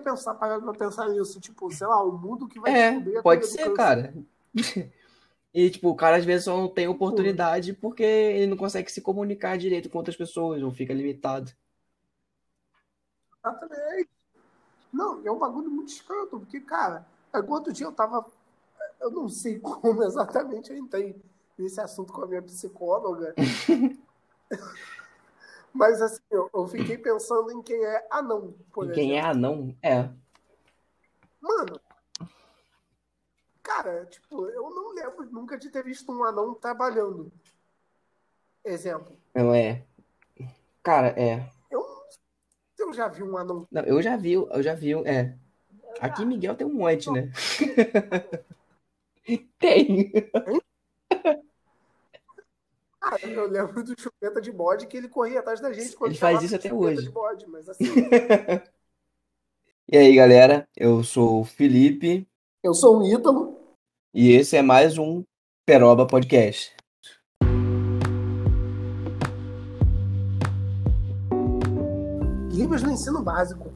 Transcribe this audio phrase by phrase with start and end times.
[0.00, 1.40] pensar, parado pra pensar nisso.
[1.40, 3.72] Tipo, sei lá, o mundo que vai É, descobrir pode ser, câncer.
[3.72, 4.14] cara.
[5.52, 9.00] E, tipo, o cara às vezes só não tem oportunidade porque ele não consegue se
[9.00, 11.52] comunicar direito com outras pessoas, ou fica limitado.
[13.44, 14.10] Exatamente.
[14.92, 18.26] Não, é um bagulho muito escroto, porque, cara, algum outro dia eu tava.
[19.00, 21.20] Eu não sei como exatamente eu entrei
[21.58, 23.34] nesse assunto com a minha psicóloga.
[25.72, 29.30] Mas assim, eu, eu fiquei pensando em quem é anão, por E quem é exemplo.
[29.30, 29.76] anão?
[29.82, 30.08] É.
[31.40, 31.80] Mano,
[33.62, 37.32] cara, tipo, eu não lembro nunca de ter visto um anão trabalhando.
[38.64, 39.16] Exemplo.
[39.34, 39.84] Não é.
[40.82, 41.50] Cara, é.
[41.70, 41.86] Eu,
[42.78, 43.66] eu já vi um anão.
[43.70, 45.34] Não, eu já vi, eu já vi, é.
[46.00, 47.30] Aqui Miguel tem um monte, né?
[49.58, 50.12] Tem.
[53.22, 56.42] Eu lembro do chupeta de bode que ele corria atrás da gente quando Ele faz
[56.42, 57.02] isso até hoje.
[57.02, 57.84] de bode, mas assim,
[59.92, 62.26] E aí, galera, eu sou o Felipe
[62.62, 63.58] eu sou um Ítalo.
[64.14, 65.24] e esse é mais um
[65.66, 66.76] Peroba Podcast.
[72.52, 73.72] Libras no ensino básico.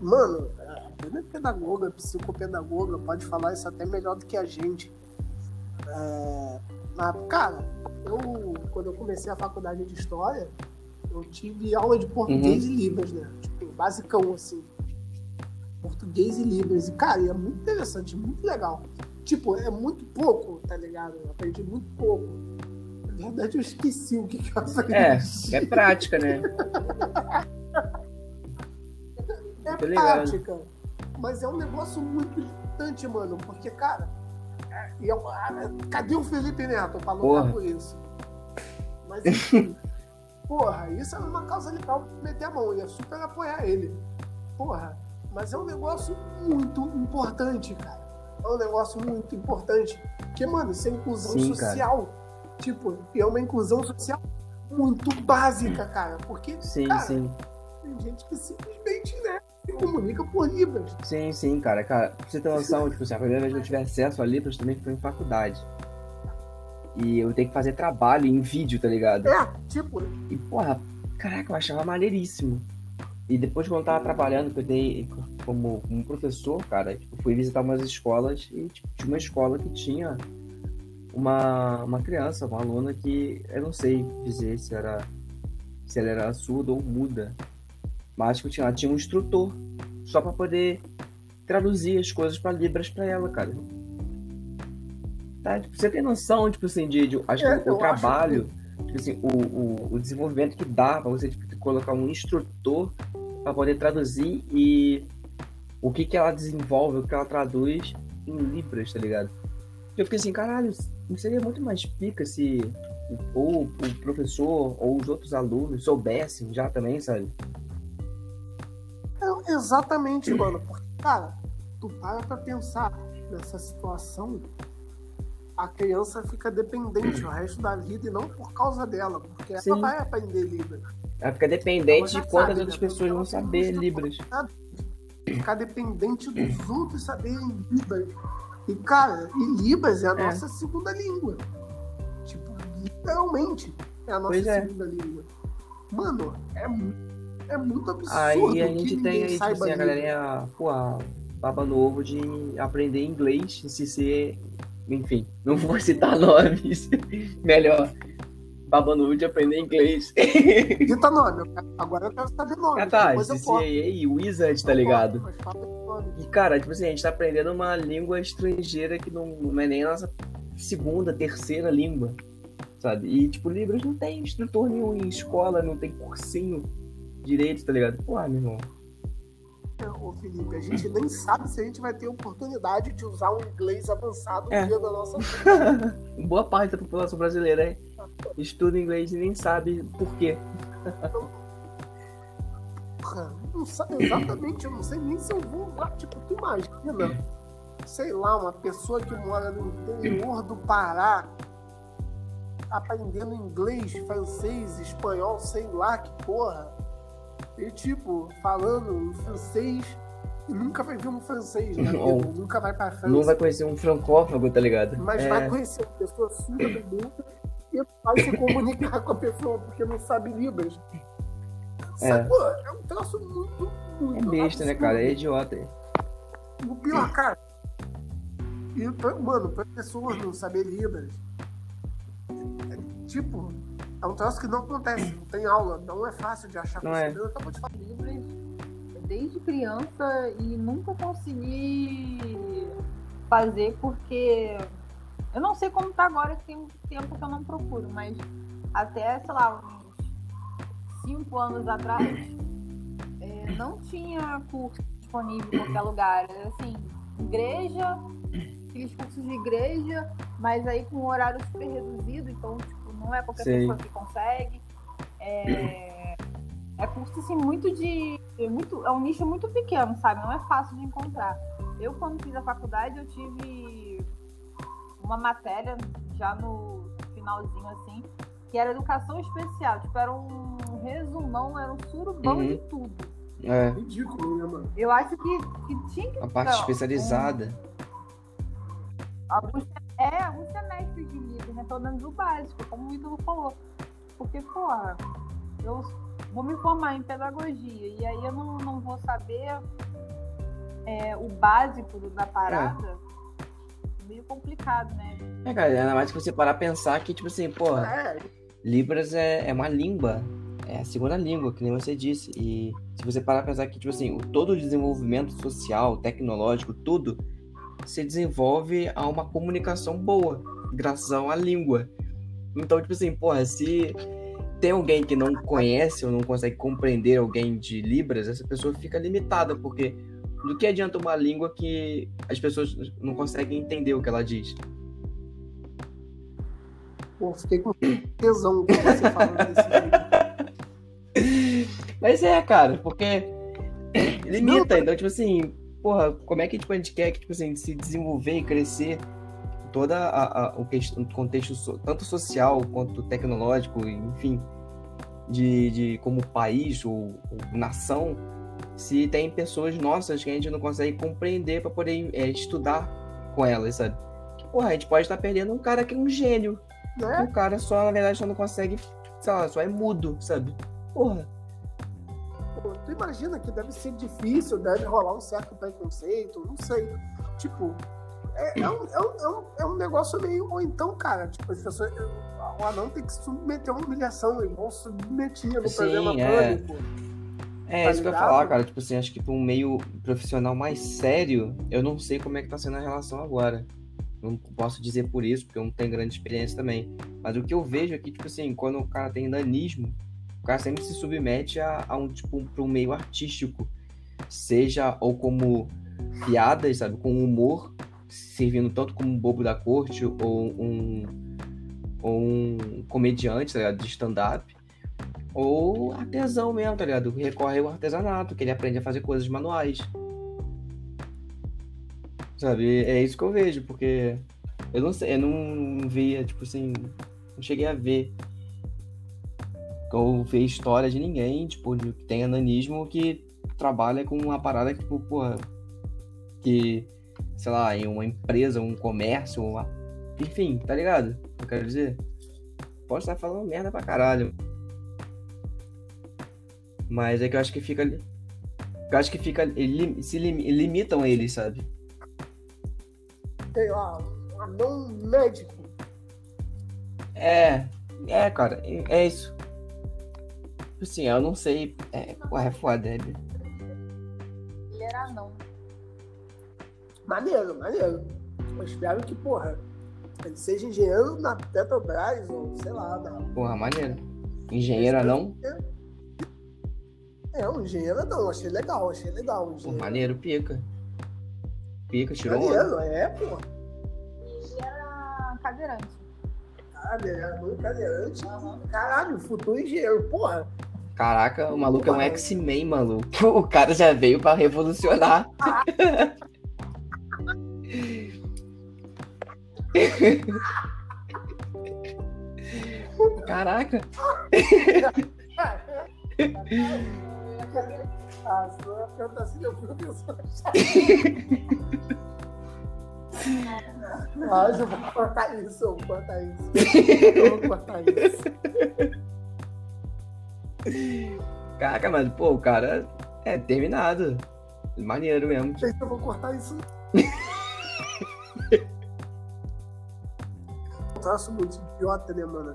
[0.00, 4.92] Mano, a Bruna é pedagoga, psicopedagoga, pode falar isso até melhor do que a gente.
[5.86, 6.60] É,
[6.98, 7.58] mas, cara,
[8.04, 8.18] eu,
[8.72, 10.48] quando eu comecei a faculdade de História,
[11.12, 13.30] eu tive aula de português e Libras, né?
[13.40, 14.64] Tipo, basicão, assim.
[15.80, 16.88] Português e Libras.
[16.88, 18.82] E, cara, é muito interessante, muito legal.
[19.24, 21.14] Tipo, é muito pouco, tá ligado?
[21.24, 22.26] Eu aprendi muito pouco.
[23.06, 24.94] Na verdade, eu esqueci o que, que eu aprendi.
[24.94, 25.18] É,
[25.52, 26.42] é prática, né?
[29.64, 30.58] É prática.
[31.18, 33.36] Mas é um negócio muito importante, mano.
[33.36, 34.08] Porque, cara,
[35.00, 35.50] e é uma- ah,
[35.90, 37.52] cadê o Felipe Neto pra lutar Porra.
[37.52, 37.96] por isso?
[39.08, 39.76] Mas, enfim,
[40.46, 42.64] porra, isso é uma causa legal meter a mão.
[42.72, 43.94] Eu ia super apoiar ele.
[44.56, 44.96] Porra,
[45.32, 48.00] mas é um negócio muito importante, cara.
[48.44, 50.00] É um negócio muito importante.
[50.18, 51.70] Porque, mano, isso é inclusão Sim, cara.
[51.72, 52.08] social.
[52.58, 54.20] Tipo, e é uma inclusão social
[54.70, 56.16] muito básica, cara.
[56.26, 57.32] Porque, Sim, cara, sim.
[57.82, 59.40] tem gente que simplesmente, né,
[59.72, 60.96] se comunica por Libras.
[61.04, 61.84] Sim, sim, cara.
[61.84, 64.26] Cara, pra você ter noção, tipo assim, a primeira vez que eu tive acesso a
[64.26, 65.62] Libras também foi em faculdade.
[66.96, 69.28] E eu tenho que fazer trabalho em vídeo, tá ligado?
[69.28, 70.80] É, tipo, E, porra,
[71.18, 72.60] caraca, eu achava maneiríssimo.
[73.28, 75.08] E depois, quando eu tava trabalhando, que eu dei
[75.44, 79.68] como, como professor, cara, tipo, fui visitar umas escolas e tipo, tinha uma escola que
[79.70, 80.16] tinha
[81.12, 85.06] uma, uma criança, uma aluna que eu não sei dizer se era
[85.86, 87.34] se ela era surda ou muda.
[88.18, 89.52] Mas tinha, ela tinha um instrutor
[90.04, 90.80] só pra poder
[91.46, 93.54] traduzir as coisas pra Libras pra ela, cara.
[95.40, 95.60] Tá?
[95.60, 98.48] Tipo, você tem noção, tipo assim, de, de acho É, que o trabalho,
[98.86, 102.92] tipo assim, o, o, o desenvolvimento que dá pra você tipo, colocar um instrutor
[103.44, 105.04] pra poder traduzir e
[105.80, 107.94] o que que ela desenvolve, o que ela traduz
[108.26, 109.30] em Libras, tá ligado?
[109.96, 110.72] Eu fiquei assim, caralho,
[111.08, 112.58] não seria muito mais pica se
[113.32, 117.28] ou o professor ou os outros alunos soubessem já também, sabe?
[119.48, 120.60] É exatamente, mano.
[120.66, 121.34] Porque, cara,
[121.80, 122.92] tu para pra pensar
[123.30, 124.40] nessa situação,
[125.56, 129.70] a criança fica dependente o resto da vida e não por causa dela, porque Sim.
[129.72, 130.80] ela vai aprender Libras.
[131.20, 132.88] Ela fica dependente Ela de quantas sabe, outras né?
[132.88, 134.16] pessoas vão saber Libras.
[135.26, 138.08] Ficar dependente dos outros saberem Libras.
[138.68, 140.24] E, cara, e Libras é a É.
[140.26, 141.36] nossa segunda língua.
[142.24, 142.50] Tipo,
[142.82, 143.74] literalmente
[144.06, 144.60] é a nossa Pois é.
[144.62, 145.24] segunda língua.
[145.90, 146.94] Mano, é, mu-
[147.48, 148.16] é muito absurdo.
[148.16, 150.98] Aí a gente tem aí, tipo assim, a galerinha, pô, a
[151.40, 152.20] baba novo de
[152.58, 154.38] aprender inglês, se ser,
[154.88, 156.90] enfim, não vou citar nomes,
[157.42, 157.92] melhor,
[158.68, 160.12] baba novo de aprender inglês.
[160.78, 162.82] Dita nome, agora eu quero saber nome.
[162.82, 163.14] Ah tá.
[163.14, 165.22] CCAA e Wizard, tá ligado?
[166.18, 169.66] E, cara, tipo assim, a gente tá aprendendo uma língua estrangeira que não, não é
[169.66, 170.12] nem a nossa
[170.56, 172.14] segunda, terceira língua,
[172.78, 173.08] sabe?
[173.08, 176.62] E, tipo, Libras não tem instrutor nenhum em escola, não tem cursinho
[177.28, 178.02] direito, tá ligado?
[178.02, 178.56] Pô, meu irmão.
[180.00, 183.40] Ô, Felipe, a gente nem sabe se a gente vai ter oportunidade de usar um
[183.40, 184.62] inglês avançado É.
[184.62, 186.00] no dia da nossa vida.
[186.26, 187.78] Boa parte da população brasileira é,
[188.36, 190.36] estuda inglês e nem sabe por quê.
[193.00, 195.90] Porra, não sabe exatamente, eu não sei nem se eu vou usar.
[195.96, 197.24] Tipo, tu imagina,
[197.86, 201.28] sei lá, uma pessoa que mora no interior do Pará
[202.70, 206.70] aprendendo inglês, francês, espanhol, sei lá que porra.
[207.58, 209.84] E tipo, falando francês
[210.48, 211.92] e nunca vai ver um francês, né?
[211.92, 212.18] Não.
[212.18, 213.08] Nunca vai pra França.
[213.08, 214.96] Não vai conhecer um francófago, tá ligado?
[214.98, 217.24] Mas é, vai conhecer uma pessoa surda do mundo
[217.72, 220.80] e vai se comunicar com a pessoa porque não sabe Libras.
[222.00, 222.08] É.
[222.08, 222.50] Sacou?
[222.64, 223.70] É um troço muito,
[224.16, 225.02] É besta, né, cara?
[225.02, 225.58] É idiota.
[226.66, 227.38] O pior, cara.
[228.76, 228.86] E,
[229.20, 231.10] mano, professor não saber Libras.
[232.30, 233.52] É, tipo,
[234.00, 236.82] é um troço que não acontece, não tem aula, não é fácil de achar.
[236.82, 237.10] Não é.
[237.10, 237.72] Eu acabou de falar.
[239.06, 242.68] Desde criança e nunca consegui
[243.28, 244.58] fazer porque
[245.34, 248.16] eu não sei como tá agora, que tem um tempo que eu não procuro, mas
[248.72, 252.18] até, sei lá, uns cinco anos atrás,
[253.20, 256.24] é, não tinha curso disponível em qualquer lugar.
[256.24, 256.76] Era, Assim,
[257.18, 257.98] igreja,
[258.68, 263.22] aqueles cursos de igreja, mas aí com um horário super reduzido, então, tipo, não é
[263.22, 263.58] qualquer Sei.
[263.60, 264.60] pessoa que consegue.
[265.20, 266.16] É,
[266.78, 268.20] é curso, assim, muito de...
[268.50, 270.20] Muito, é um nicho muito pequeno, sabe?
[270.22, 271.36] Não é fácil de encontrar.
[271.80, 274.04] Eu, quando fiz a faculdade, eu tive
[275.02, 275.76] uma matéria
[276.14, 276.84] já no
[277.14, 278.04] finalzinho, assim,
[278.50, 279.80] que era educação especial.
[279.80, 282.46] Tipo, era um resumão, era um surubão Uhum.
[282.46, 283.08] de tudo.
[283.42, 284.72] É, Ridículo, né, mano?
[284.76, 287.56] Eu acho que, que tinha que a parte especializada.
[289.28, 289.64] alguns,
[289.98, 291.64] é, alguns semestres de livro, né?
[291.66, 293.52] Pelo menos o básico, como o Ídolo falou.
[294.16, 294.96] Porque, porra,
[295.62, 295.82] eu
[296.32, 299.60] vou me formar em pedagogia e aí eu não, não vou saber
[300.86, 302.96] é, o básico da parada.
[304.06, 305.18] Meio complicado, né?
[305.44, 308.18] É, cara, ainda mais que você parar a pensar que, tipo assim, porra, É,
[308.64, 310.22] Libras é, é uma língua.
[310.66, 312.30] É a segunda língua, que nem você disse.
[312.36, 316.74] E se você parar a pensar que, tipo assim, o, todo o desenvolvimento social, tecnológico,
[316.74, 317.16] tudo
[317.86, 320.42] se desenvolve a uma comunicação boa,
[320.72, 321.88] graças uma língua.
[322.56, 323.94] Então, tipo assim, porra, se
[324.60, 328.98] tem alguém que não conhece ou não consegue compreender alguém de Libras, essa pessoa fica
[328.98, 329.94] limitada, porque
[330.44, 334.54] do que adianta uma língua que as pessoas não conseguem entender o que ela diz?
[337.18, 337.74] pô, fiquei com
[338.16, 339.38] tesão com você falando
[341.14, 341.68] jeito.
[342.00, 343.24] Mas é, cara, porque
[344.24, 345.52] limita, então, tipo assim,
[345.82, 348.98] porra, como é que tipo, a gente quer que, tipo assim, se desenvolver e crescer
[349.72, 350.66] toda a, a- o,
[351.14, 354.40] contexto tanto social quanto tecnológico, enfim,
[355.28, 358.16] de, de como país ou, ou nação,
[358.76, 362.88] se tem pessoas nossas que a gente não consegue compreender para poder é, estudar
[363.34, 363.94] com elas, sabe?
[364.38, 366.58] Que, porra, a gente pode estar perdendo um cara que é um gênio,
[366.98, 367.22] Né?
[367.28, 368.76] o cara só, na verdade, só não consegue,
[369.20, 370.54] sei lá, só é mudo, sabe?
[370.94, 371.28] Porra.
[372.62, 376.88] Pô, tu imagina que deve ser difícil, deve rolar um certo preconceito, não sei.
[377.38, 377.74] Tipo,
[378.34, 380.50] é, é um, é, um, é, um, é negócio meio.
[380.50, 381.92] Ou então, cara, tipo, as pessoas.
[382.58, 386.56] O anão tem que submeter a uma humilhação, igual submetia no Sim, programa é.
[386.56, 386.76] Pânico.
[387.68, 388.64] É, Tá isso que eu ia falar, cara.
[388.64, 392.42] Tipo assim, acho que pra um meio profissional mais sério, eu não sei como é
[392.42, 393.66] que tá sendo a relação agora.
[394.22, 396.96] Não posso dizer por isso, porque eu não tenho grande experiência também.
[397.22, 399.94] Mas o que eu vejo aqui, tipo assim, quando o cara tem nanismo,
[400.48, 403.68] cara sempre se submete a, a um, tipo, pra um meio artístico.
[404.30, 405.68] Seja ou como
[406.24, 407.74] piadas, sabe, com humor,
[408.08, 411.04] servindo tanto como um bobo da corte ou um,
[412.00, 414.56] ou um comediante, tá ligado, de stand-up
[415.34, 417.10] ou artesão mesmo, tá ligado?
[417.10, 419.78] Recorre ao artesanato, que ele aprende a fazer coisas manuais.
[422.38, 422.84] Sabe?
[422.84, 424.16] É isso que eu vejo, porque
[424.72, 426.72] eu não sei, eu não via, tipo assim,
[427.36, 428.14] não cheguei a ver.
[429.92, 433.24] Ou ver história de ninguém, tipo, que tem ananismo que
[433.56, 435.36] trabalha com uma parada que, tipo, porra,
[436.42, 436.86] que,
[437.36, 439.66] sei lá, em uma empresa, um comércio, uma...
[440.20, 441.16] enfim, tá ligado?
[441.40, 441.96] Eu quero dizer.
[442.86, 444.34] Posso estar falando merda pra caralho.
[446.88, 447.82] Mas é que eu acho que fica.
[447.82, 449.42] Eu acho que fica.
[449.42, 451.62] Ele, se lim- limitam eles, sabe?
[453.52, 453.98] Tem lá,
[454.34, 455.52] um anão médico.
[457.14, 457.66] É.
[458.06, 458.62] É, cara.
[458.88, 459.36] É isso.
[460.78, 461.76] Tipo Assim, eu não sei.
[461.92, 462.88] É, porra, é foda.
[462.88, 465.32] é- Ele era não.
[467.04, 468.04] Maneiro, maneiro.
[468.56, 469.58] Eu espero que, porra,
[470.24, 473.10] ele seja engenheiro na Petrobras, ou sei lá, na...
[473.34, 473.96] Porra, maneiro.
[474.52, 475.34] Engenheira não?
[477.32, 479.46] É, um engenheiro não, achei legal, achei legal.
[479.46, 479.80] Um Pô, engenheiro.
[479.84, 480.60] maneiro, pica.
[481.88, 482.76] Pica, tirou onda.
[482.76, 483.40] Maneiro, é, porra.
[484.22, 485.98] Ele era cadeirante.
[486.72, 488.22] Cadeirante, cadeirante.
[488.70, 490.46] Caralho, futuro engenheiro, porra.
[490.98, 493.06] Caraca, o maluco é um X-Men, maluco.
[493.24, 495.30] O cara já veio pra revolucionar.
[503.28, 503.80] Caraca.
[514.30, 516.42] Ah, eu vou cortar isso, eu vou cortar isso.
[517.14, 518.24] Eu vou cortar isso.
[521.58, 522.86] Caraca, mas, pô, o cara
[523.24, 524.16] É, terminado.
[524.76, 525.58] Maneiro mesmo.
[525.58, 526.56] Se eu vou cortar isso.
[530.96, 532.54] um traço muito idiota, né, mano?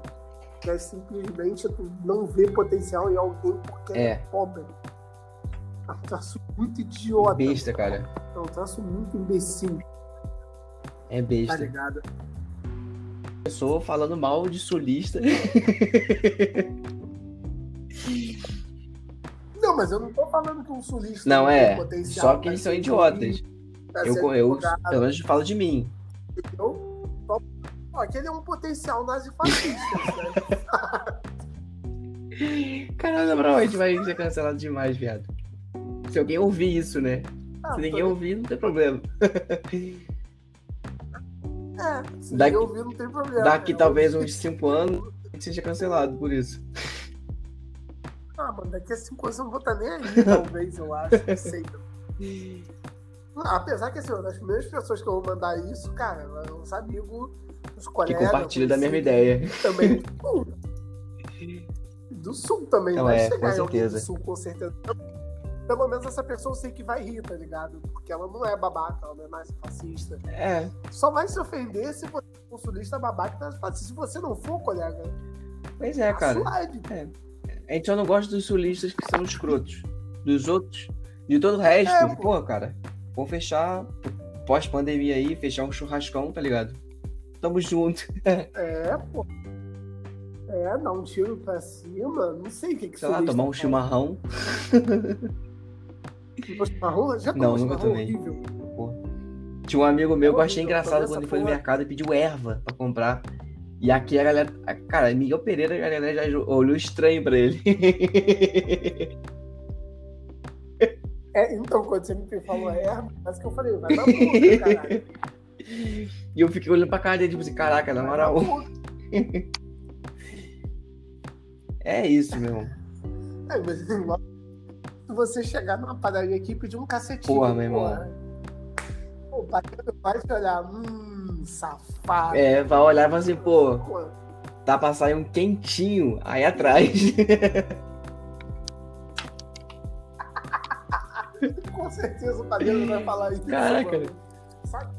[0.61, 4.15] Que é simplesmente tu não ver potencial em alguém porque é, É.
[4.31, 4.63] pobre.
[5.87, 7.35] É um traço muito idiota.
[7.35, 8.09] Besta, cara.
[8.33, 9.79] É um traço muito imbecil,
[11.09, 11.57] É tá besta.
[11.57, 12.01] ligado?
[13.43, 15.19] Pessoa falando mal de sulista.
[19.83, 21.75] mas eu não tô falando que um sulista Não, é.
[22.05, 23.43] Só que pra eles são idiotas.
[23.91, 24.59] pra Eu, eu,
[24.89, 25.89] pelo menos falo de mim.
[26.37, 27.09] entendeu?
[27.27, 27.39] Só-
[27.93, 31.13] Ó, Aquele é um potencial nazifascista, né?
[32.97, 35.23] Caralho, na moral, a gente vai ser cancelado demais, viado.
[36.11, 37.21] Se alguém ouvir isso, né?
[37.63, 38.99] Ah, Se ninguém ouvir, não tem problema.
[41.75, 43.43] É, se Daqui- ninguém ouvir, não tem problema.
[43.43, 43.77] Daqui né?
[43.79, 46.61] talvez uns 5 anos, seja cancelado por isso.
[48.47, 51.15] Ah, mano, daqui a cinco anos eu não vou estar nem aí, talvez, eu acho.
[51.27, 51.63] Não sei.
[53.35, 57.31] Apesar que, assim, das primeiras pessoas que eu vou mandar isso, cara, os amigos,
[57.77, 58.25] os Que colegas.
[58.25, 59.41] compartilha da mesma ideia.
[59.61, 60.47] Também do sul.
[62.11, 63.99] Do sul também, Não, vai é, chegar com em alguém do certeza.
[64.05, 64.73] sul, com certeza.
[65.67, 67.79] Pelo menos essa pessoa eu sei que vai rir, tá ligado?
[67.91, 70.19] Porque ela não é babaca, ela não é mais fascista.
[70.27, 73.87] É, Só vai se ofender se você for sulista babaca e nazifascista.
[73.87, 75.01] Se você não for, colega,
[75.77, 76.39] pois é, cara.
[76.39, 76.81] suave.
[77.69, 79.81] A gente só não gosta dos sulistas que são escrotos.
[80.25, 80.87] Dos outros,
[81.27, 82.21] de todo o resto, É, pô.
[82.21, 82.75] pô, cara.
[83.15, 83.85] Vamos fechar
[84.45, 86.73] pós-pandemia aí, fechar um churrascão, tá ligado?
[87.41, 88.01] Tamo junto.
[88.25, 89.25] É, pô.
[90.49, 93.47] É, dar um tiro pra cima, não sei o que que Sei lá, tomar um
[93.47, 93.57] faz.
[93.57, 94.17] chimarrão.
[97.19, 98.15] Já Não, nunca tomei.
[98.15, 98.41] Horrível.
[99.65, 101.85] Tinha um amigo meu que eu achei engraçado quando ele foi no porra- mercado e
[101.85, 103.21] pediu erva pra comprar.
[103.83, 104.49] E aqui a galera.
[104.87, 107.61] Cara, Miguel Pereira, a galera já olhou estranho pra ele.
[111.35, 115.03] É, então, quando você me falou erva, mas que eu falei, vai na boca, caralho.
[116.35, 118.35] E eu fiquei olhando pra cara dele, tipo assim, caraca, na moral.
[121.83, 122.69] É isso, meu irmão.
[123.49, 127.35] É, mas se você chegar numa padaria aqui e pedir um cacetinho.
[127.35, 128.13] Porra, meu irmão.
[129.29, 131.12] Pô, o padeiro vai te olhar, hum,
[131.45, 132.35] safado.
[132.35, 133.79] É, vai olhar e vai assim, pô,
[134.65, 136.91] tá pra sair um quentinho aí atrás.
[141.73, 143.45] com certeza o padeiro vai falar isso.
[143.45, 143.97] Caraca.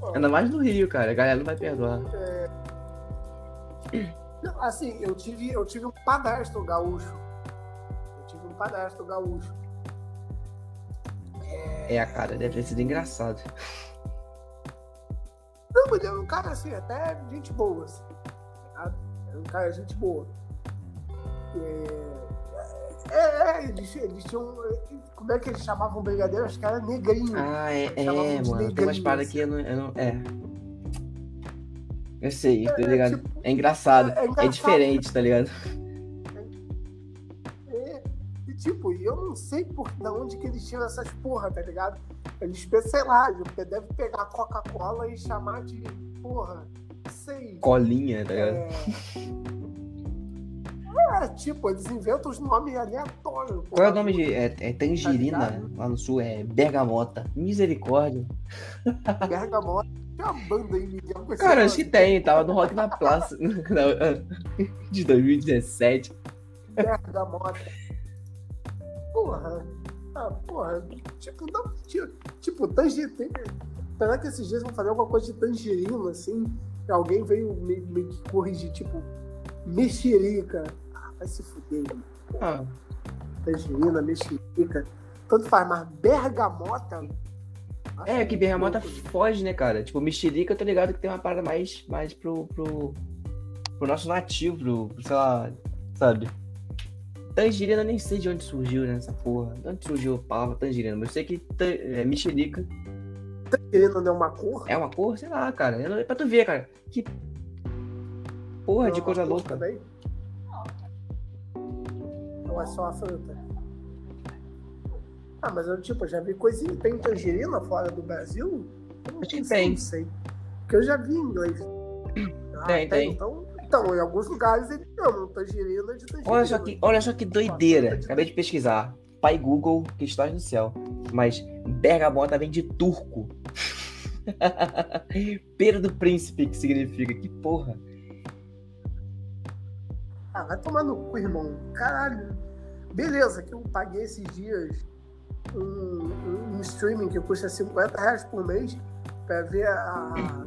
[0.01, 0.15] mano.
[0.15, 1.11] Ainda mais no Rio, cara.
[1.11, 2.01] A galera não vai perdoar.
[4.43, 7.15] Não, assim, eu tive, eu tive um padrasto gaúcho.
[8.21, 9.55] Eu tive um padrasto gaúcho.
[11.89, 13.43] É, cara, deve ter sido engraçado.
[15.75, 18.03] Não, mas era um cara assim, até gente boa, assim.
[18.75, 18.93] tá?
[19.29, 20.27] Era um cara gente boa.
[23.11, 24.55] É, é, é, eles, eles tinham.
[25.15, 26.45] Como é que eles chamavam o brigadeiro?
[26.45, 27.33] Acho que era negrinho.
[27.37, 28.43] Ah, é, é de mano.
[28.43, 29.93] Tem umas negrinho, paradas que eu não, eu não.
[29.97, 30.15] É.
[32.21, 33.17] Eu sei, tá É, ligado?
[33.19, 34.09] tipo, É engraçado.
[34.11, 34.41] é engraçado.
[34.45, 35.51] É diferente, tá ligado?
[37.69, 38.03] É,
[38.49, 42.01] e tipo, eu não sei por da onde que eles tiram essas porra, tá ligado?
[42.41, 45.83] Eles, sei lá, deve pegar Coca-Cola e chamar de
[46.21, 46.67] porra,
[47.11, 47.59] sei.
[47.59, 48.57] Colinha, tá ligado?
[50.97, 53.65] É, é, tipo, eles inventam os nomes aleatórios.
[53.69, 53.93] Qual é o porra.
[53.93, 54.33] nome de.
[54.33, 56.21] É, é tangerina Tá lá no sul?
[56.21, 57.25] É bergamota.
[57.35, 58.25] Misericórdia.
[59.29, 59.89] Bergamota.
[60.17, 62.23] Tem uma banda aí, Miguel, Cara, acho que tem.
[62.23, 63.37] Tava no Rock na Praça
[64.91, 66.13] de 2017.
[66.75, 67.61] Bergamota.
[69.13, 69.65] Porra.
[70.15, 70.87] Ah, porra.
[71.19, 73.15] Tipo, não, tipo, tipo tangerina.
[73.99, 76.45] Será que esses dias vão fazer alguma coisa de tangerina, assim?
[76.89, 79.03] Alguém veio me, me corrigir, tipo,
[79.67, 80.65] mexerica.
[80.95, 82.05] Ah, vai se fuder, mano.
[82.41, 82.65] Ah,
[83.45, 84.87] Tangerina, mexerica.
[85.29, 87.07] Tanto faz, mas bergamota.
[88.07, 88.95] é, que bergamota louco.
[89.11, 89.83] foge, né, cara?
[89.83, 92.95] Tipo, mexerica, eu tô ligado que tem uma parada mais, mais pro, pro,
[93.79, 95.51] pro nosso nativo, pro, sei lá,
[95.95, 96.29] sabe?
[97.35, 99.55] Tangerina, nem sei de onde surgiu, né, essa porra.
[99.55, 100.95] De onde surgiu a palavra tangerina?
[100.97, 102.65] Mas eu sei que é, mexerica
[103.51, 104.65] Tangerina não é uma cor?
[104.69, 105.77] é uma cor, sei lá, cara.
[105.81, 106.69] Eu não- É pra tu ver, cara.
[106.91, 107.05] Que
[108.65, 109.49] porra Não de é coisa louca.
[109.49, 109.79] Também?
[112.49, 113.37] Ou é só a fruta?
[115.43, 116.75] Ah, mas eu tipo, já vi coisinha.
[116.77, 118.65] Tem tangerina fora do Brasil?
[119.07, 119.71] Eu não Acho que sei, tem.
[119.71, 120.07] Não sei.
[120.63, 121.61] Porque eu já vi em inglês.
[122.57, 123.11] Ah, Tem, tem.
[123.13, 123.44] Então,
[123.75, 126.31] então, em alguns lugares eles chamam tangerina de tangerina.
[126.31, 127.97] Olha só que, olha só que doideira.
[127.97, 128.95] Acabei de pesquisar.
[129.21, 130.73] Pai Google, que estás no céu.
[131.13, 131.45] Mas
[131.81, 133.29] bergamota vem de turco.
[135.59, 137.15] Pera do príncipe, que significa?
[137.15, 137.77] Que porra.
[140.33, 141.57] Ah, vai tomar no cu, irmão.
[141.73, 142.29] Caralho.
[142.95, 144.87] Beleza, que eu paguei esses dias
[145.53, 148.79] um, um streaming que custa 50 reais por mês
[149.27, 150.44] para ver a,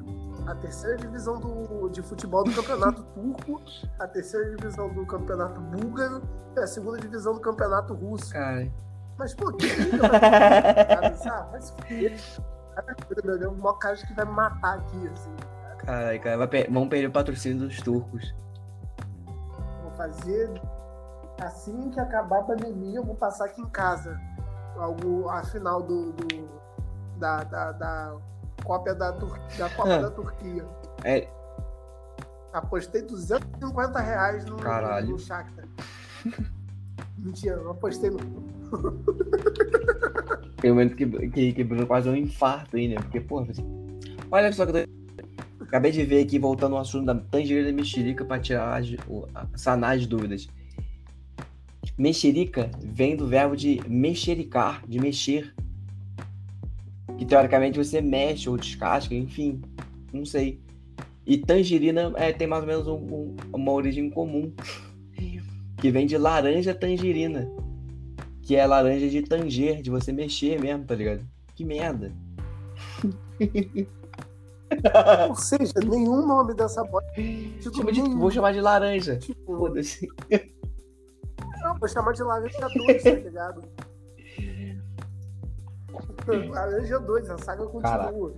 [0.48, 3.62] a terceira divisão do, de futebol do campeonato turco,
[4.00, 6.22] a terceira divisão do campeonato búlgaro
[6.56, 8.32] e a segunda divisão do campeonato russo.
[8.34, 8.72] Cara.
[9.18, 9.68] Mas, pô, que
[11.18, 11.52] sabe?
[11.52, 12.14] Vai se fuder.
[13.26, 15.36] Meu Deus, uma cara que vai me matar aqui, assim.
[15.80, 18.36] Caralho, cara, per- vão perder o patrocínio dos turcos.
[19.82, 20.62] Vou fazer.
[21.42, 24.20] Assim que acabar a pandemia, eu vou passar aqui em casa.
[24.78, 26.12] Algo, a final do.
[26.14, 26.58] do-
[27.18, 28.16] da, da, da
[28.68, 30.66] cópia da, Tur- da Copa da Turquia.
[31.04, 31.28] É,
[32.54, 35.12] Apostei 250 reais no, Caralho.
[35.12, 35.66] no Shakhtar.
[37.18, 38.18] Mentira, não apostei no.
[40.62, 42.96] tem um momento que, que, que quase um infarto aí, né?
[42.96, 43.48] Porque, porra,
[44.32, 45.64] olha só que eu tô...
[45.64, 48.88] Acabei de ver aqui, voltando ao assunto da tangerina mexerica pra tirar as,
[49.56, 50.48] sanar as dúvidas.
[51.98, 55.54] Mexerica vem do verbo de mexericar, de mexer.
[57.18, 59.62] Que teoricamente você mexe ou descasca, enfim,
[60.14, 60.60] não sei.
[61.26, 64.52] E tangerina é, tem mais ou menos um- um- uma origem comum.
[65.80, 67.48] Que vem de laranja tangerina.
[68.42, 71.24] Que é laranja de tanger, de você mexer mesmo, tá ligado?
[71.54, 72.12] Que merda.
[75.30, 77.10] Ou seja, nenhum nome dessa bosta.
[77.16, 79.18] Tipo, de- vou chamar de laranja.
[79.18, 80.08] Tipo, Foda-se.
[81.62, 83.62] Não, vou chamar de laranja 2, tá ligado?
[86.50, 88.34] laranja 2, a saga continua.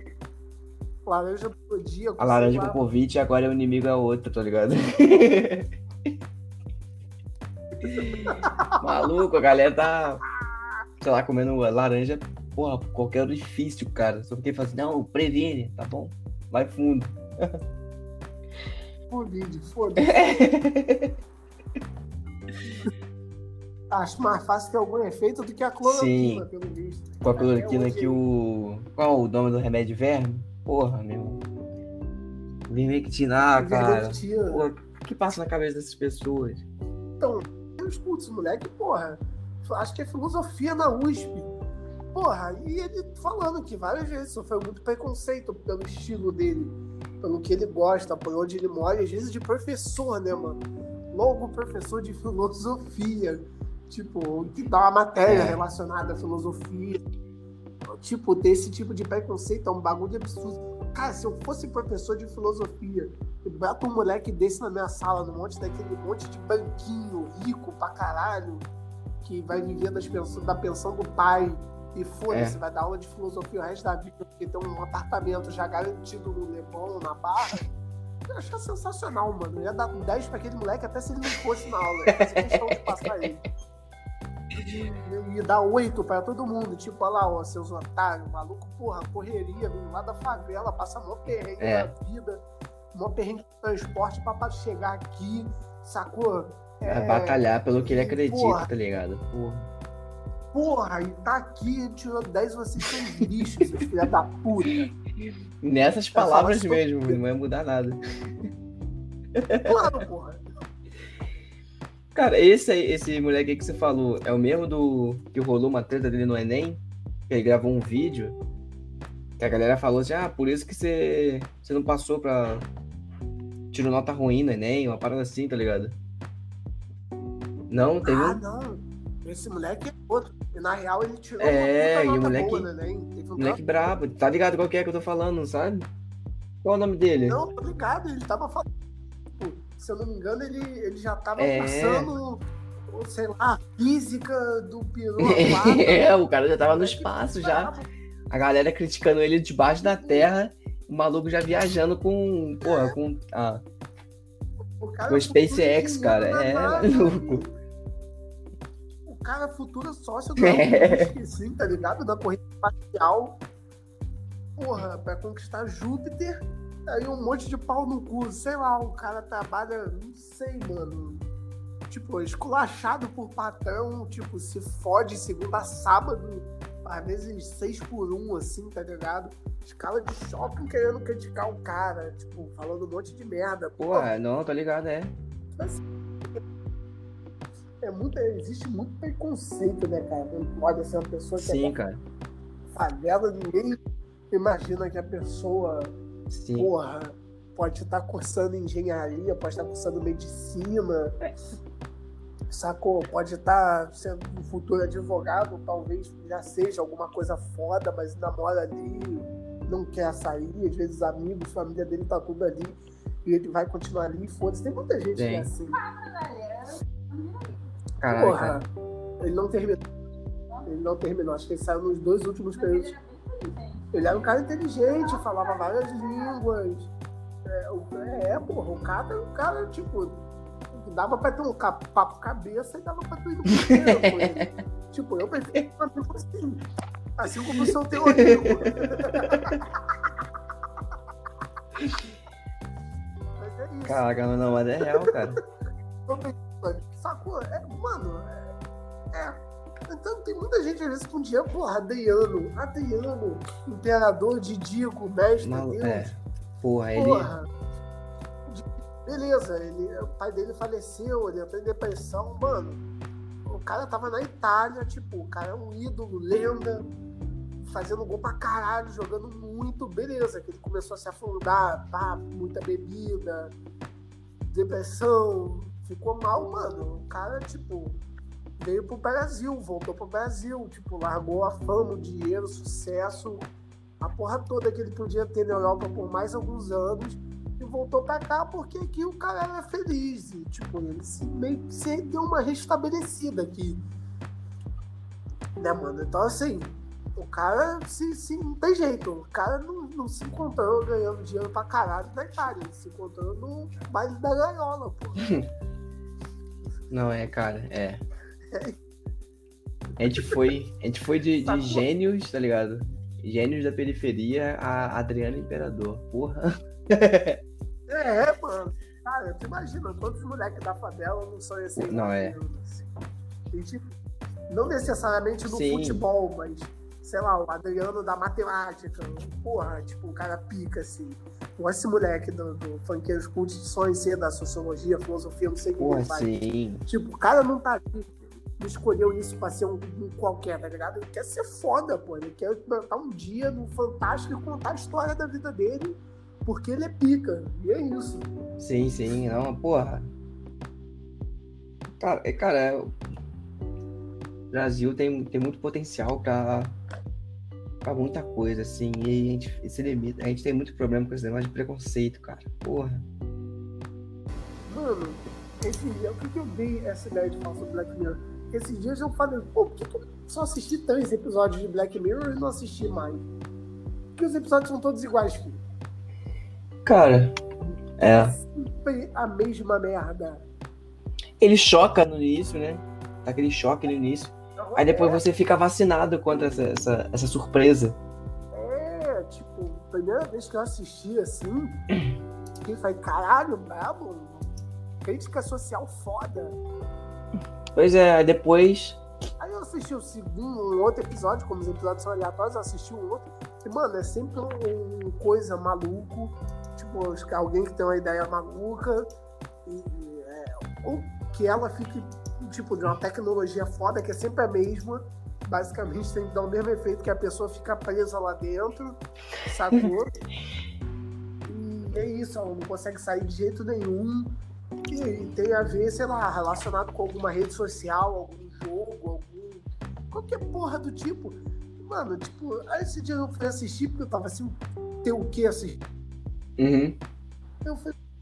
[1.06, 2.14] Laranja do dia.
[2.18, 4.74] A laranja sei lá, Popovich agora é o inimigo é outra, tá ligado?
[8.82, 10.18] Maluco, a galera tá,
[11.02, 12.18] sei lá, comendo laranja,
[12.54, 14.22] porra, por qualquer orifício, cara.
[14.22, 16.10] Só porque fala assim, não, previne, tá bom?
[16.50, 17.06] Vai fundo.
[19.08, 20.06] Covid, foda-se.
[23.90, 26.50] Acho mais fácil ter algum efeito do que a cloroquina, Sim.
[26.50, 27.09] pelo visto.
[27.22, 28.78] Com a cloroquina que o.
[28.94, 30.42] Qual o nome do remédio verme?
[30.64, 31.38] Porra, meu.
[32.70, 33.98] Vermectina, cara.
[33.98, 34.50] Ivermectina.
[34.50, 36.64] Pô, o que passa na cabeça dessas pessoas?
[37.16, 37.40] Então,
[37.78, 39.18] eu escuto esse moleque, porra,
[39.72, 41.30] acho que é filosofia na USP.
[42.12, 46.70] Porra, e ele falando que várias vezes sofreu muito preconceito pelo estilo dele,
[47.20, 50.60] pelo que ele gosta, por onde ele mora, às vezes de professor, né, mano?
[51.14, 53.40] Logo professor de filosofia,
[53.90, 55.44] tipo, que dá uma matéria É.
[55.44, 57.00] relacionada à filosofia.
[58.00, 60.78] Tipo, ter esse tipo de preconceito é um bagulho absurdo.
[60.94, 63.10] Cara, se eu fosse professor de filosofia,
[63.44, 67.72] eu boto um moleque desse na minha sala, no monte daquele monte de banquinho rico
[67.72, 68.58] pra caralho,
[69.22, 71.54] que vai viver das pensão, da pensão do pai.
[71.96, 72.58] E foda-se, É.
[72.58, 76.30] vai dar aula de filosofia o resto da vida, porque tem um apartamento já garantido
[76.30, 77.58] no Leblon, na Barra.
[78.28, 79.58] Eu achei sensacional, mano.
[79.58, 82.04] Eu ia dar 10 pra aquele moleque até se ele não fosse na aula.
[82.06, 83.38] Eu faço questão de passar ele.
[84.66, 86.76] E dar 8 pra todo mundo.
[86.76, 91.16] Tipo, olha lá, ó, seus otários, maluco, porra, correria, vem lá da favela, passa mó
[91.16, 91.84] perrengue É.
[91.84, 92.40] na vida,
[92.94, 95.46] mó perrengue de transporte pra, pra chegar aqui,
[95.82, 96.46] sacou?
[96.80, 99.18] Vai batalhar pelo que ele acredita, porra, tá ligado?
[99.32, 99.70] Porra.
[100.52, 104.68] Porra, e tá aqui, tirou 10 vocês são lixo, seus filhos da puta.
[105.62, 107.90] Nessas palavras sobre- mesmo, não vai mudar nada.
[109.68, 110.40] Claro, porra.
[112.14, 115.68] Cara, esse aí, esse moleque aí que você falou, é o mesmo do que rolou
[115.70, 116.76] uma treta dele no Enem?
[117.28, 118.36] Que ele gravou um vídeo.
[119.38, 122.58] Que a galera falou assim, ah, por isso que você, você não passou pra.
[123.70, 125.90] Tirou nota ruim no Enem, uma parada assim, tá ligado?
[127.70, 128.38] Não, teve Ah, um.
[128.40, 128.78] não.
[129.26, 130.34] Esse moleque é outro.
[130.56, 133.08] Na real ele tirou É, uma puta nota moleque- boa, hein?
[133.14, 134.08] Teve um Moleque brabo.
[134.08, 135.78] Tá ligado qual que é que eu tô falando, sabe?
[136.62, 137.28] Qual é o nome dele?
[137.28, 138.72] Não, tô ligado, ele tava falando.
[139.80, 141.58] Se eu não me engano, ele, ele já tava É.
[141.58, 142.38] cursando,
[142.92, 145.80] ou sei lá, a física do aquático.
[145.80, 147.72] é, o cara já tava no espaço já.
[148.28, 150.52] A galera criticando ele debaixo da terra.
[150.86, 152.58] O maluco já viajando com.
[152.60, 153.18] Porra, com.
[153.32, 153.58] Ah,
[154.80, 157.40] O cara Com é SpaceX, engenheiro cara, é NASA, louco.
[159.06, 162.04] O cara é futuro sócio do Musk, sim, tá ligado?
[162.04, 163.38] Da corrida espacial.
[164.56, 166.38] Porra, pra conquistar Júpiter.
[166.88, 168.30] Aí um monte de pau no cu.
[168.32, 171.18] Sei lá, o cara trabalha, não sei, mano.
[171.88, 176.40] Tipo, esculachado por patrão, tipo, se fode segunda sábado,
[176.84, 179.30] às vezes seis por um, assim, tá ligado?
[179.64, 183.70] Escala de shopping querendo criticar o cara, tipo, falando um monte de merda.
[183.70, 185.02] Porra, não, tá ligado, é.
[187.82, 190.24] É muito, existe muito preconceito, né, cara?
[190.32, 191.98] Não pode ser uma pessoa que Sim, é cara.
[192.74, 193.76] favela, ninguém
[194.32, 195.80] imagina que a pessoa,
[196.30, 196.56] Sim.
[196.56, 197.00] porra,
[197.56, 201.12] pode estar cursando engenharia, pode estar cursando medicina.
[202.48, 203.00] Sacou?
[203.00, 209.00] Pode estar sendo um futuro advogado, talvez já seja alguma coisa foda, mas namora ali,
[209.68, 212.64] não quer sair, às vezes amigos, família dele tá tudo ali,
[213.24, 214.62] e ele vai continuar ali, foda-se.
[214.62, 215.68] Tem muita gente que é assim.
[218.00, 218.26] Caraca.
[218.26, 218.60] Porra,
[219.22, 219.78] ele não terminou.
[220.66, 222.94] Ele não terminou, acho que ele saiu nos dois últimos períodos.
[223.92, 226.76] Ele era um cara inteligente, falava várias línguas.
[227.46, 227.86] É, o-
[228.22, 230.10] é, porra, o cara, o cara, tipo,
[230.94, 233.50] dava pra ter um papo cabeça e dava pra ter ido pro.
[234.92, 236.58] Tipo, eu prefiro um amigo assim.
[237.16, 238.42] Assim como o seu teu amigo.
[243.38, 243.86] Mas é isso.
[243.86, 245.32] Caraca, não, mas é real, cara.
[247.00, 247.40] Sacou?
[247.42, 248.20] É, mano,
[249.14, 249.34] é, é.
[250.00, 255.48] Então tem muita gente às vezes com dinheiro, porra, Adriano, Adriano, imperador de Digo, mestre
[255.50, 255.82] Mal- Deus.
[255.84, 256.16] é.
[256.62, 257.04] Porra, ele.
[257.04, 257.44] Porra.
[258.54, 258.64] De-
[259.06, 262.72] Beleza, ele, o pai dele faleceu, ele entrou em depressão, mano.
[263.46, 266.84] O cara tava na Itália, tipo, o cara é um ídolo, lenda,
[267.72, 272.60] fazendo gol pra caralho, jogando muito, beleza, que ele começou a se afundar, pá, muita
[272.60, 273.50] bebida,
[274.52, 276.96] depressão, ficou mal, mano.
[277.02, 277.90] O cara, tipo,
[278.64, 283.38] veio pro Brasil, voltou pro Brasil, tipo, largou a fama, o dinheiro, o sucesso,
[284.00, 287.18] a porra toda que ele podia ter na Europa por mais alguns anos
[287.58, 290.32] e voltou pra cá porque aqui o cara era feliz.
[290.32, 293.78] E, tipo, ele se, meio que se deu uma restabelecida aqui.
[295.56, 296.02] Né, mano?
[296.02, 296.58] Então, assim,
[297.16, 299.12] o cara se, se, não tem jeito.
[299.12, 302.62] O cara não, não se encontrou ganhando dinheiro pra caralho na Itália.
[302.62, 305.10] Ele se encontrou no baile da gaiola, pô.
[306.90, 308.00] Não, é, cara, é.
[309.96, 312.80] A gente foi, a gente foi de, de gênios, tá ligado?
[313.22, 315.98] Gênios da periferia a Adriano Imperador.
[316.10, 316.58] Porra.
[317.88, 318.74] É, mano.
[319.04, 321.80] Cara, tu imagina, todos os moleques da favela não são esse.
[321.88, 322.34] Não, é.
[323.52, 323.84] E, tipo,
[324.50, 325.72] não necessariamente no Sim.
[325.72, 326.58] futebol, mas,
[327.02, 329.02] sei lá, o Adriano da matemática.
[329.42, 331.10] Porra, tipo, o cara pica, assim.
[331.58, 335.72] Igual esse moleque do, do Funkeiros Cult de sonho ser da sociologia, filosofia, não sei
[335.72, 336.78] o que Porra, sim.
[336.84, 338.06] Tipo, o cara não tá aqui,
[338.66, 340.98] escolheu isso pra ser um, um qualquer, tá ligado?
[340.98, 342.16] Ele quer ser foda, pô.
[342.16, 345.96] Ele quer botar um dia no Fantástico e contar a história da vida dele,
[346.44, 347.44] porque ele é pica.
[347.64, 348.18] E é isso.
[348.58, 350.02] Sim, sim, não, porra.
[351.98, 352.90] Cara, é, cara, é- o
[354.50, 356.62] Brasil tem, tem muito potencial pra,
[357.78, 360.24] pra muita coisa, assim, e a gente se limita.
[360.24, 362.40] A gente tem muito problema com esse negócio de preconceito, cara.
[362.58, 363.00] Porra.
[364.74, 365.08] Mano,
[365.64, 368.18] esse dia, o que, que eu dei essa ideia de falar sobre Black Mirror?
[368.52, 371.98] Esses dias eu falei, pô, por que, que eu só assisti três episódios de Black
[371.98, 373.14] Mirror e não assisti mais?
[374.08, 375.54] Porque os episódios são todos iguais, filho.
[376.84, 377.32] Cara,
[377.98, 378.28] é.
[378.30, 380.40] Sempre a mesma merda.
[381.40, 382.76] Ele choca no início, né?
[383.24, 384.28] Aquele choque no início.
[384.76, 387.94] Aí depois você fica vacinado contra essa, essa, essa surpresa.
[388.52, 391.68] É, tipo, primeira vez que eu assisti assim,
[392.58, 394.16] fiquei falei, caralho, brabo,
[395.00, 396.50] crítica social foda.
[397.80, 398.94] Pois é, aí depois.
[399.38, 402.92] Aí eu assisti o segundo, um outro episódio, como os episódios são aleatórios, eu assisti
[402.92, 403.32] um outro.
[403.64, 406.30] E, mano, é sempre um, um coisa maluco.
[406.76, 409.08] Tipo, alguém que tem uma ideia maluca.
[409.66, 409.82] E,
[410.26, 410.44] é,
[410.84, 412.04] ou que ela fique,
[412.50, 415.02] tipo, de uma tecnologia foda, que é sempre a mesma.
[415.48, 418.94] Basicamente tem que dar o mesmo efeito que a pessoa fica presa lá dentro,
[419.56, 420.06] sacou?
[421.48, 424.26] e é isso, ela não consegue sair de jeito nenhum.
[424.90, 429.50] E tem a ver, sei lá, relacionado com alguma rede social, algum jogo, algum.
[430.10, 431.32] qualquer porra do tipo.
[431.88, 434.50] Mano, tipo, aí esse dia eu fui assistir porque eu tava assim,
[435.02, 435.78] ter o que assistir?
[436.58, 436.96] Uhum.
[437.64, 437.76] Eu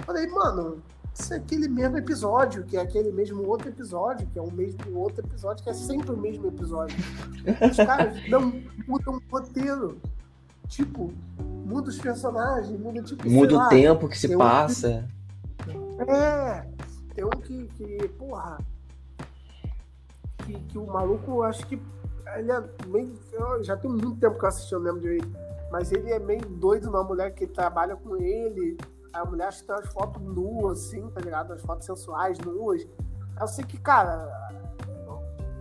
[0.05, 4.42] falei, mano, isso é aquele mesmo episódio, que é aquele mesmo outro episódio, que é
[4.42, 6.97] o mesmo outro episódio, que é sempre o mesmo episódio.
[7.71, 9.99] Os caras não mudam o roteiro.
[10.68, 11.12] Tipo,
[11.66, 13.29] muda os personagens, muda tipo.
[13.29, 15.09] Muda lá, o tempo que se tem um- passa.
[16.07, 16.69] É,
[17.15, 18.59] tem um que, que porra,
[20.45, 21.81] que, que o maluco, acho que
[22.37, 23.19] ele é meio,
[23.63, 25.29] já tem muito tempo que eu assisti, eu lembro direito,
[25.71, 28.77] mas ele é meio doido na mulher que trabalha com ele,
[29.13, 31.51] a mulher acho que tem umas fotos nuas, assim, tá ligado?
[31.51, 32.87] Umas fotos sensuais, nuas.
[33.41, 34.31] Eu sei que, cara,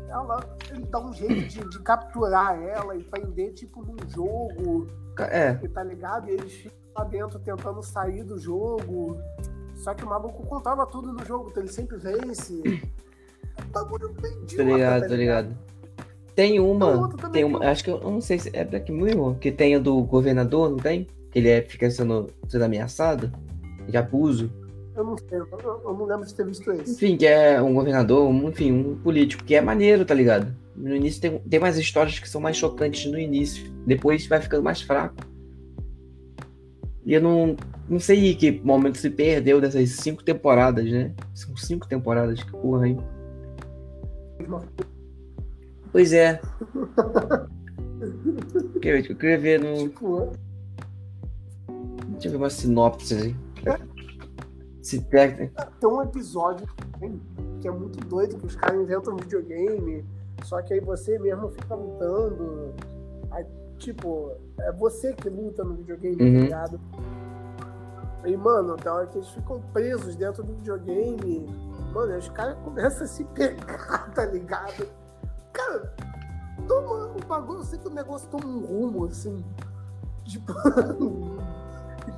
[0.09, 4.87] ela, ele dá um jeito de, de capturar ela e prender, tipo, num jogo,
[5.19, 6.27] É, tá ligado?
[6.27, 9.17] E eles ficam lá dentro tentando sair do jogo.
[9.77, 12.61] Só que o maluco controla tudo no jogo, então ele sempre vence.
[12.65, 15.57] É um bagulho bem idiota, tô ligado, tô ligado.
[16.35, 18.91] Tem Tem uma, outra tem uma, acho que eu eu não sei se é Black
[18.91, 21.07] Mirror, que tem a do governador, não tem?
[21.31, 23.31] Que ele é, fica sendo, sendo ameaçado
[23.87, 24.51] de abuso.
[24.95, 25.47] Eu não sei, eu,
[25.85, 26.91] eu não lembro de ter visto esse.
[26.93, 30.53] Enfim, que é um governador, um, enfim, um político, que é maneiro, tá ligado?
[30.75, 33.71] No início tem, tem mais histórias que são mais chocantes no início.
[33.85, 35.15] Depois vai ficando mais fraco.
[37.05, 37.55] E eu não,
[37.89, 41.13] não sei que momento se perdeu dessas cinco temporadas, né?
[41.33, 42.97] São cinco temporadas, que porra, hein?
[45.91, 46.39] Pois é.
[48.81, 49.89] eu queria ver no.
[49.89, 50.31] Tipo,
[52.09, 53.35] Deixa eu ver uma sinopse aí.
[54.81, 55.51] Se pega.
[55.79, 56.65] tem um episódio
[57.61, 60.05] que é muito doido, que os caras inventam um videogame,
[60.43, 62.73] só que aí você mesmo fica lutando.
[63.31, 63.45] Aí,
[63.77, 66.33] tipo, é você que luta no videogame, Uhum.
[66.39, 66.79] tá ligado?
[68.25, 71.47] E, mano, tem hora que eles ficam presos dentro do videogame.
[71.93, 74.87] Mano, os caras começam a se pegar, tá ligado?
[75.53, 75.93] Cara,
[76.67, 79.43] toma o bagulho, eu sei que o negócio toma um rumo, assim.
[80.25, 80.53] Tipo.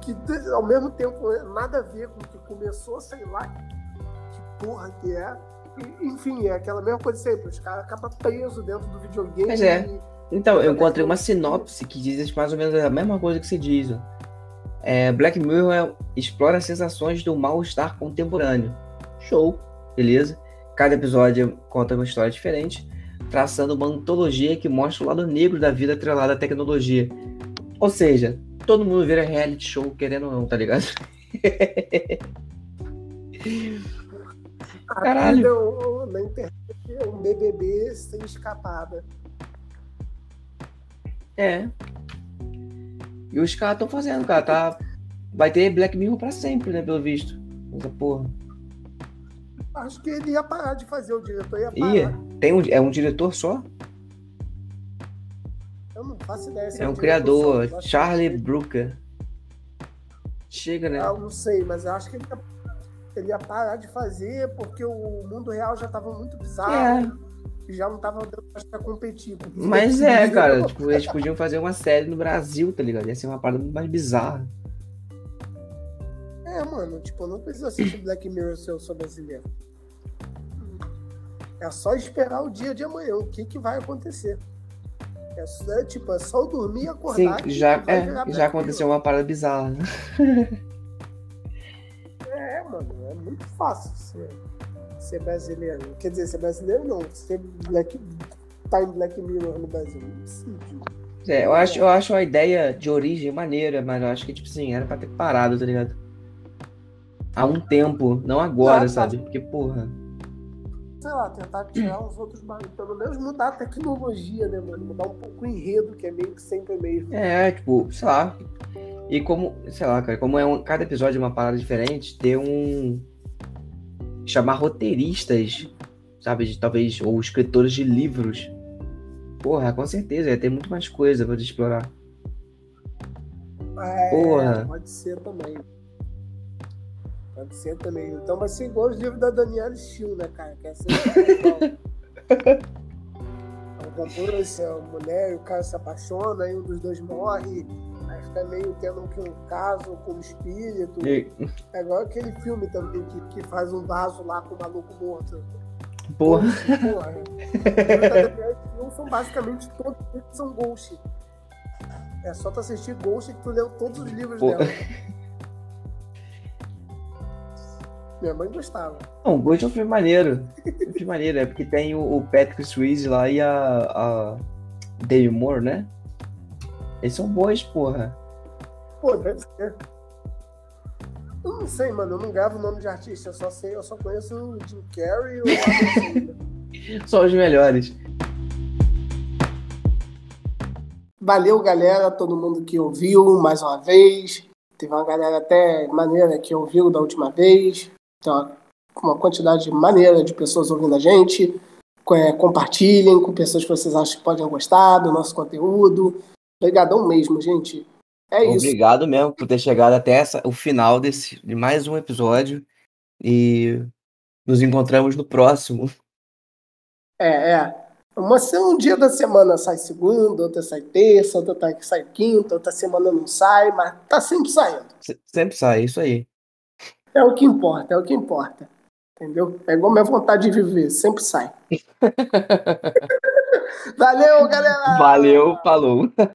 [0.01, 0.15] que
[0.53, 5.15] ao mesmo tempo nada a ver com o que começou, sei lá que porra que
[5.15, 5.37] é.
[6.01, 9.47] Enfim, é aquela mesma coisa sempre, os caras acabam presos dentro do videogame.
[9.47, 9.87] Pois é.
[10.31, 13.57] Então, eu encontrei uma sinopse que diz mais ou menos a mesma coisa que você
[13.57, 13.91] diz.
[13.91, 14.18] ó.
[14.81, 18.75] É, Black Mirror é- explora as sensações do mal-estar contemporâneo.
[19.19, 19.59] Show,
[19.95, 20.39] beleza?
[20.75, 22.89] Cada episódio conta uma história diferente,
[23.29, 27.09] traçando uma antologia que mostra o lado negro da vida atrelada à tecnologia.
[27.79, 30.85] Ou seja, todo mundo vira reality show querendo ou não, tá ligado?
[34.87, 36.05] Caralho.
[36.07, 36.53] na internet
[36.89, 39.03] é um BBB sem escapada.
[41.37, 41.69] É.
[43.31, 44.41] E os caras estão fazendo, cara.
[44.41, 44.79] Tá...
[45.33, 46.81] Vai ter Black Mirror pra sempre, né?
[46.81, 47.39] Pelo visto.
[47.77, 48.25] Essa porra.
[49.75, 51.95] Acho que ele ia parar de fazer, o diretor ia parar.
[51.95, 52.19] Ia.
[52.39, 53.63] Tem um, é um diretor só?
[55.95, 56.71] Eu não faço ideia.
[56.71, 58.97] se É um diretor criador, só- Charlie que- Brooker.
[60.49, 60.99] Chega, né?
[60.99, 62.39] Ah, Eu não sei, mas eu acho que ele ia,
[63.15, 66.73] ele ia parar de fazer porque o mundo real já tava muito bizarro.
[66.73, 67.28] É.
[67.69, 69.37] Já não tava dando mais pra competir.
[69.55, 70.63] Mas é, cara.
[70.63, 73.07] Tipo, eles podiam fazer uma série no Brasil, tá ligado?
[73.07, 74.47] Ia ser uma parada muito mais bizarra.
[76.45, 79.43] É, mano, tipo, eu não preciso assistir Black Mirror se eu sou brasileiro.
[81.61, 84.39] É só esperar o dia de amanhã, o que que vai acontecer.
[85.37, 87.43] É, só- é, tipo, é só eu dormir e Sim, acordar.
[87.43, 89.69] que já, é, já aconteceu uma parada bizarra.
[89.71, 89.79] né?
[92.31, 94.29] É, mano, é muito fácil ser,
[95.09, 95.95] ser brasileiro.
[95.99, 97.99] Quer dizer, ser brasileiro não, ser Black,
[98.69, 100.01] tá em Black Mirror no Brasil.
[100.01, 100.57] Não precisa.
[101.27, 104.47] É, eu acho, eu acho a ideia de origem maneira, mas eu acho que, tipo
[104.47, 105.95] assim, era pra ter parado, tá ligado?
[107.35, 109.17] Há um tempo, não agora, sabe?
[109.17, 109.87] Porque, porra.
[110.99, 112.71] sei lá, tentar tirar os outros barulhos.
[112.75, 114.85] Pelo menos mudar a tecnologia, né, mano?
[114.85, 117.13] Mudar um pouco o enredo, que é meio que sempre mesmo.
[117.13, 118.37] É, tipo, sei lá.
[119.09, 122.37] E como, sei lá, cara, como é um, cada episódio é uma parada diferente, ter
[122.37, 122.99] um.
[124.29, 125.67] Chamar roteiristas,
[126.21, 126.45] sabe?
[126.45, 128.49] De, talvez, ou escritores de livros.
[129.39, 131.89] Porra, com certeza, ia ter muito mais coisa pra explorar.
[133.79, 134.65] É, Porra.
[134.65, 135.57] Pode ser também.
[137.33, 138.11] Pode ser também.
[138.13, 140.57] Então vai ser igual os livros da Daniela Steele, né, cara?
[140.61, 141.59] Que é sempre igual.
[143.79, 147.65] Ela contou a mulher, o cara se apaixona, aí um dos dois morre,
[148.19, 151.07] aí fica meio tendo que um caso com o espírito.
[151.07, 151.31] E,
[151.73, 155.43] É igual aquele filme também que, que faz um vaso lá com o maluco morto.
[156.17, 156.47] porra.
[156.91, 157.15] Porra.
[157.17, 159.97] Os livros da Daniela Steele são basicamente todos
[160.31, 160.99] são Ghost.
[162.23, 164.49] É só tu assistir Ghost que tu leu todos os livros Pô.
[164.49, 164.65] dela.
[168.21, 168.97] Minha mãe gostava.
[169.23, 170.45] Não, Ghost é um filme maneiro.
[170.65, 174.37] É um filme maneiro, é porque tem o, o Patrick Swayze lá e a, a
[175.07, 175.85] Dave Moore, né?
[177.01, 178.15] Eles são bons, porra.
[179.01, 179.75] Pô, deve ser.
[181.43, 182.15] Eu não sei, mano.
[182.15, 183.29] Eu não gravo o nome de artista.
[183.29, 187.07] Eu só sei, eu só conheço o Jim Carrey e o.
[187.07, 187.93] São os melhores.
[191.21, 194.43] Valeu, galera, todo mundo que ouviu mais uma vez.
[194.77, 197.91] Teve uma galera até maneira que ouviu da última vez.
[198.19, 198.51] Então,
[199.01, 201.59] uma quantidade maneira de pessoas ouvindo a gente.
[202.11, 206.19] É, compartilhem com pessoas que vocês acham que podem gostar do nosso conteúdo.
[206.61, 207.85] Obrigadão mesmo, gente.
[208.31, 208.57] É isso.
[208.67, 212.63] Obrigado mesmo por ter chegado até essa, o final desse, de mais um episódio.
[213.21, 213.81] E
[214.45, 215.89] nos encontramos no próximo.
[217.19, 217.85] É, é.
[218.15, 222.71] Uma, um dia da semana sai segunda, outra sai terça, outra tá- sai quinta, outra
[222.71, 224.85] semana não sai, mas tá sempre saindo.
[224.99, 226.27] Se- Sempre sai, isso aí.
[227.13, 228.69] É o que importa, é o que importa.
[229.15, 229.59] Entendeu?
[229.67, 231.51] É igual minha vontade de viver, sempre sai.
[233.97, 234.97] Valeu, galera!
[234.97, 236.11] Valeu, falou.